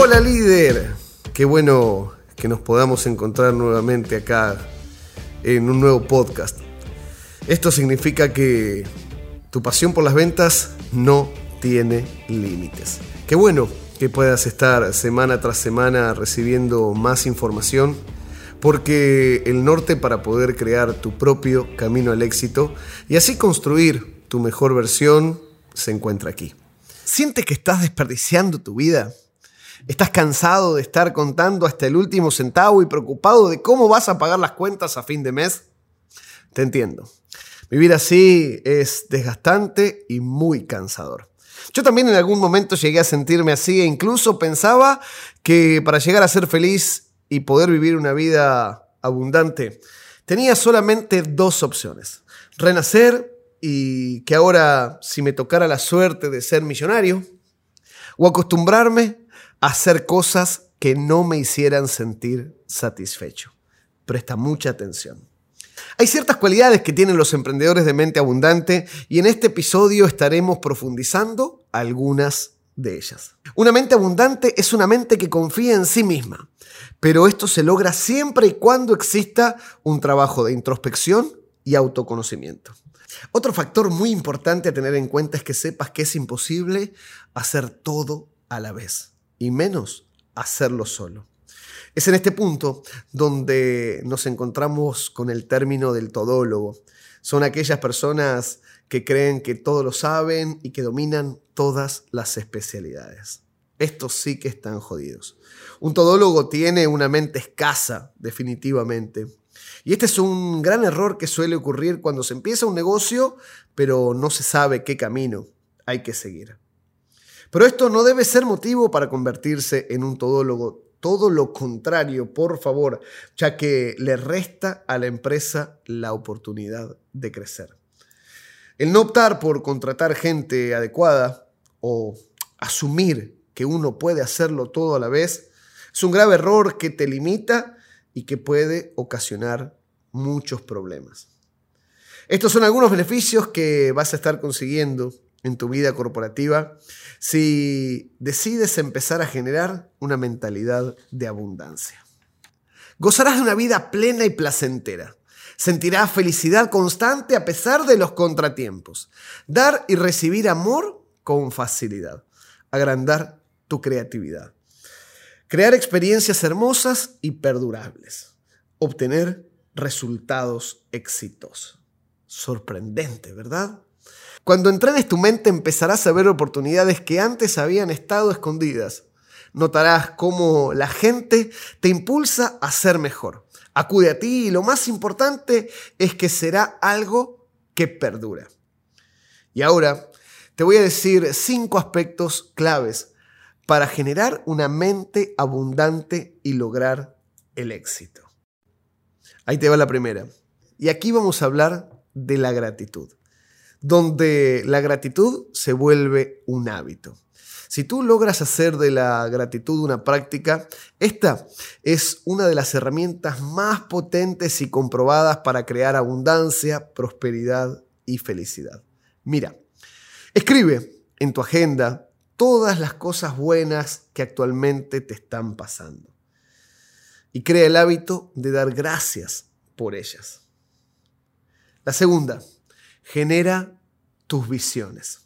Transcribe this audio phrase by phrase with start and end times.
[0.00, 0.94] Hola líder,
[1.34, 4.56] qué bueno que nos podamos encontrar nuevamente acá
[5.42, 6.56] en un nuevo podcast.
[7.48, 8.84] Esto significa que
[9.50, 11.28] tu pasión por las ventas no
[11.60, 13.00] tiene límites.
[13.26, 17.96] Qué bueno que puedas estar semana tras semana recibiendo más información,
[18.60, 22.72] porque el norte para poder crear tu propio camino al éxito
[23.08, 25.40] y así construir tu mejor versión
[25.74, 26.54] se encuentra aquí.
[27.04, 29.12] ¿Sientes que estás desperdiciando tu vida?
[29.86, 34.18] ¿Estás cansado de estar contando hasta el último centavo y preocupado de cómo vas a
[34.18, 35.64] pagar las cuentas a fin de mes?
[36.52, 37.08] Te entiendo.
[37.70, 41.30] Vivir así es desgastante y muy cansador.
[41.72, 45.00] Yo también en algún momento llegué a sentirme así e incluso pensaba
[45.42, 49.80] que para llegar a ser feliz y poder vivir una vida abundante,
[50.24, 52.22] tenía solamente dos opciones.
[52.56, 57.22] Renacer y que ahora si me tocara la suerte de ser millonario,
[58.18, 59.27] o acostumbrarme
[59.60, 63.52] hacer cosas que no me hicieran sentir satisfecho.
[64.04, 65.28] Presta mucha atención.
[65.96, 70.58] Hay ciertas cualidades que tienen los emprendedores de mente abundante y en este episodio estaremos
[70.58, 73.34] profundizando algunas de ellas.
[73.56, 76.48] Una mente abundante es una mente que confía en sí misma,
[77.00, 81.32] pero esto se logra siempre y cuando exista un trabajo de introspección
[81.64, 82.72] y autoconocimiento.
[83.32, 86.92] Otro factor muy importante a tener en cuenta es que sepas que es imposible
[87.34, 91.26] hacer todo a la vez, y menos hacerlo solo.
[91.94, 96.76] Es en este punto donde nos encontramos con el término del todólogo.
[97.22, 103.42] Son aquellas personas que creen que todo lo saben y que dominan todas las especialidades.
[103.78, 105.38] Estos sí que están jodidos.
[105.80, 109.26] Un todólogo tiene una mente escasa, definitivamente.
[109.84, 113.36] Y este es un gran error que suele ocurrir cuando se empieza un negocio,
[113.74, 115.46] pero no se sabe qué camino
[115.86, 116.58] hay que seguir.
[117.50, 122.58] Pero esto no debe ser motivo para convertirse en un todólogo todo lo contrario, por
[122.58, 123.00] favor,
[123.36, 127.76] ya que le resta a la empresa la oportunidad de crecer.
[128.78, 131.48] El no optar por contratar gente adecuada
[131.80, 132.16] o
[132.58, 135.50] asumir que uno puede hacerlo todo a la vez
[135.92, 137.76] es un grave error que te limita
[138.14, 139.76] y que puede ocasionar
[140.12, 141.28] muchos problemas.
[142.28, 145.12] Estos son algunos beneficios que vas a estar consiguiendo
[145.48, 146.78] en tu vida corporativa
[147.18, 152.04] si decides empezar a generar una mentalidad de abundancia.
[152.98, 155.16] Gozarás de una vida plena y placentera.
[155.56, 159.10] Sentirás felicidad constante a pesar de los contratiempos.
[159.46, 162.24] Dar y recibir amor con facilidad.
[162.70, 164.54] Agrandar tu creatividad.
[165.48, 168.34] Crear experiencias hermosas y perdurables.
[168.78, 171.80] Obtener resultados exitosos.
[172.26, 173.80] Sorprendente, ¿verdad?
[174.44, 179.04] Cuando entrenes tu mente empezarás a ver oportunidades que antes habían estado escondidas.
[179.52, 181.50] Notarás cómo la gente
[181.80, 183.46] te impulsa a ser mejor.
[183.74, 188.48] Acude a ti y lo más importante es que será algo que perdura.
[189.54, 190.10] Y ahora
[190.54, 193.12] te voy a decir cinco aspectos claves
[193.66, 197.18] para generar una mente abundante y lograr
[197.54, 198.22] el éxito.
[199.44, 200.26] Ahí te va la primera.
[200.78, 203.17] Y aquí vamos a hablar de la gratitud
[203.80, 207.16] donde la gratitud se vuelve un hábito.
[207.68, 210.66] Si tú logras hacer de la gratitud una práctica,
[210.98, 211.46] esta
[211.82, 218.82] es una de las herramientas más potentes y comprobadas para crear abundancia, prosperidad y felicidad.
[219.22, 219.54] Mira,
[220.32, 226.08] escribe en tu agenda todas las cosas buenas que actualmente te están pasando
[227.32, 230.40] y crea el hábito de dar gracias por ellas.
[231.84, 232.40] La segunda,
[233.10, 233.72] genera
[234.26, 235.20] tus visiones.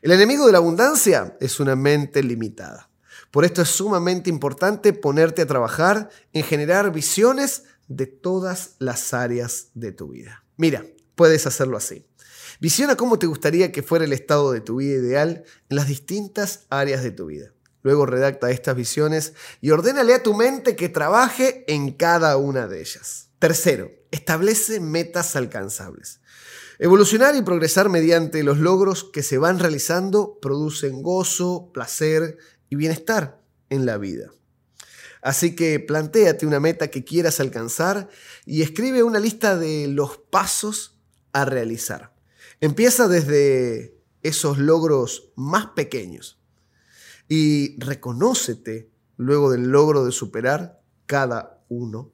[0.00, 2.88] El enemigo de la abundancia es una mente limitada.
[3.30, 9.68] Por esto es sumamente importante ponerte a trabajar en generar visiones de todas las áreas
[9.74, 10.44] de tu vida.
[10.56, 12.06] Mira, puedes hacerlo así.
[12.58, 16.64] Visiona cómo te gustaría que fuera el estado de tu vida ideal en las distintas
[16.70, 17.52] áreas de tu vida.
[17.82, 22.80] Luego redacta estas visiones y ordénale a tu mente que trabaje en cada una de
[22.80, 23.28] ellas.
[23.38, 26.20] Tercero, establece metas alcanzables.
[26.78, 32.36] Evolucionar y progresar mediante los logros que se van realizando producen gozo, placer
[32.68, 33.40] y bienestar
[33.70, 34.30] en la vida.
[35.22, 38.08] Así que plantéate una meta que quieras alcanzar
[38.44, 40.98] y escribe una lista de los pasos
[41.32, 42.14] a realizar.
[42.60, 46.38] Empieza desde esos logros más pequeños
[47.28, 52.12] y reconócete luego del logro de superar cada uno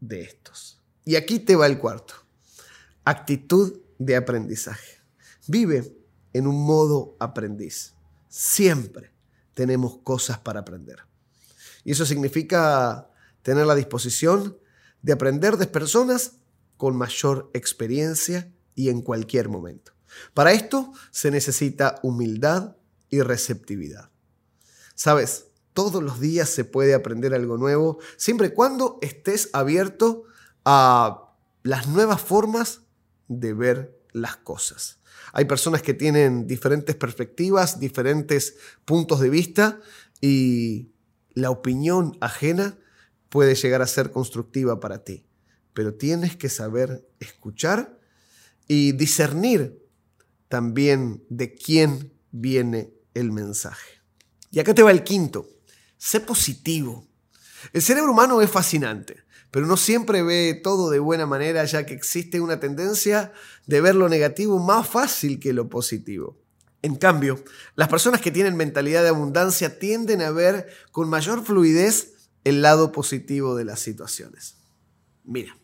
[0.00, 0.82] de estos.
[1.04, 2.14] Y aquí te va el cuarto.
[3.04, 5.02] Actitud de aprendizaje.
[5.46, 5.94] Vive
[6.32, 7.94] en un modo aprendiz.
[8.28, 9.12] Siempre
[9.54, 11.00] tenemos cosas para aprender.
[11.84, 13.10] Y eso significa
[13.42, 14.56] tener la disposición
[15.02, 16.32] de aprender de personas
[16.76, 19.92] con mayor experiencia y en cualquier momento.
[20.32, 22.76] Para esto se necesita humildad
[23.10, 24.10] y receptividad.
[24.94, 30.24] Sabes, todos los días se puede aprender algo nuevo, siempre y cuando estés abierto
[30.64, 32.80] a las nuevas formas
[33.30, 34.98] de ver las cosas.
[35.32, 39.80] Hay personas que tienen diferentes perspectivas, diferentes puntos de vista
[40.20, 40.90] y
[41.34, 42.76] la opinión ajena
[43.28, 45.24] puede llegar a ser constructiva para ti.
[45.72, 48.00] Pero tienes que saber escuchar
[48.66, 49.80] y discernir
[50.48, 54.02] también de quién viene el mensaje.
[54.50, 55.48] Y acá te va el quinto.
[55.96, 57.06] Sé positivo.
[57.72, 61.94] El cerebro humano es fascinante, pero no siempre ve todo de buena manera ya que
[61.94, 63.32] existe una tendencia
[63.66, 66.36] de ver lo negativo más fácil que lo positivo.
[66.82, 67.42] En cambio,
[67.74, 72.14] las personas que tienen mentalidad de abundancia tienden a ver con mayor fluidez
[72.44, 74.56] el lado positivo de las situaciones.
[75.24, 75.58] Mira,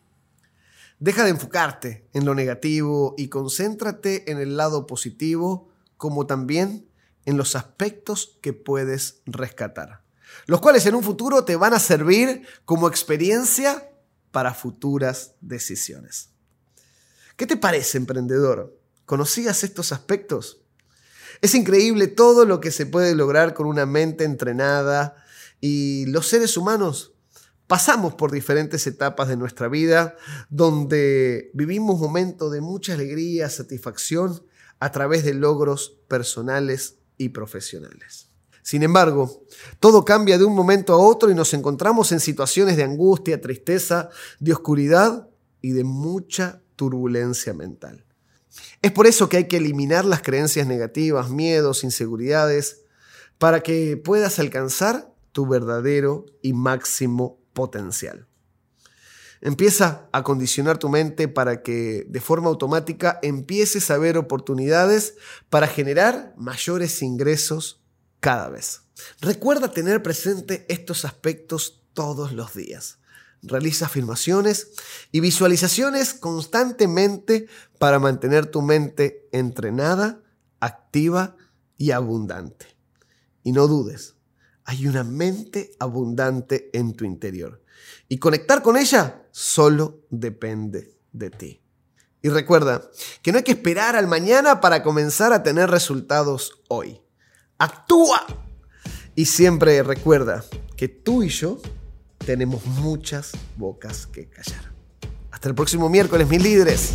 [0.99, 6.87] deja de enfocarte en lo negativo y concéntrate en el lado positivo como también
[7.25, 10.03] en los aspectos que puedes rescatar,
[10.45, 13.89] los cuales en un futuro te van a servir como experiencia
[14.31, 16.29] para futuras decisiones.
[17.35, 18.79] ¿Qué te parece, emprendedor?
[19.05, 20.61] ¿Conocías estos aspectos?
[21.41, 25.15] Es increíble todo lo que se puede lograr con una mente entrenada
[25.61, 27.13] y los seres humanos
[27.67, 30.15] pasamos por diferentes etapas de nuestra vida
[30.49, 34.41] donde vivimos momentos de mucha alegría, satisfacción
[34.79, 38.26] a través de logros personales y profesionales.
[38.67, 39.45] Sin embargo,
[39.79, 44.09] todo cambia de un momento a otro y nos encontramos en situaciones de angustia, tristeza,
[44.41, 45.29] de oscuridad
[45.61, 48.03] y de mucha turbulencia mental.
[48.81, 52.81] Es por eso que hay que eliminar las creencias negativas, miedos, inseguridades,
[53.37, 58.27] para que puedas alcanzar tu verdadero y máximo potencial.
[59.39, 65.15] Empieza a condicionar tu mente para que de forma automática empieces a ver oportunidades
[65.49, 67.81] para generar mayores ingresos
[68.19, 68.81] cada vez.
[69.21, 72.99] Recuerda tener presente estos aspectos todos los días.
[73.41, 74.69] Realiza afirmaciones
[75.11, 77.47] y visualizaciones constantemente
[77.77, 80.21] para mantener tu mente entrenada,
[80.59, 81.35] activa
[81.77, 82.65] y abundante.
[83.43, 84.15] Y no dudes,
[84.65, 87.63] hay una mente abundante en tu interior.
[88.09, 91.61] Y conectar con ella solo depende de ti.
[92.21, 92.89] Y recuerda
[93.21, 97.01] que no hay que esperar al mañana para comenzar a tener resultados hoy.
[97.57, 98.25] Actúa.
[99.15, 100.43] Y siempre recuerda
[100.75, 101.59] que tú y yo
[102.25, 104.71] tenemos muchas bocas que callar.
[105.31, 106.93] Hasta el próximo miércoles, mis líderes.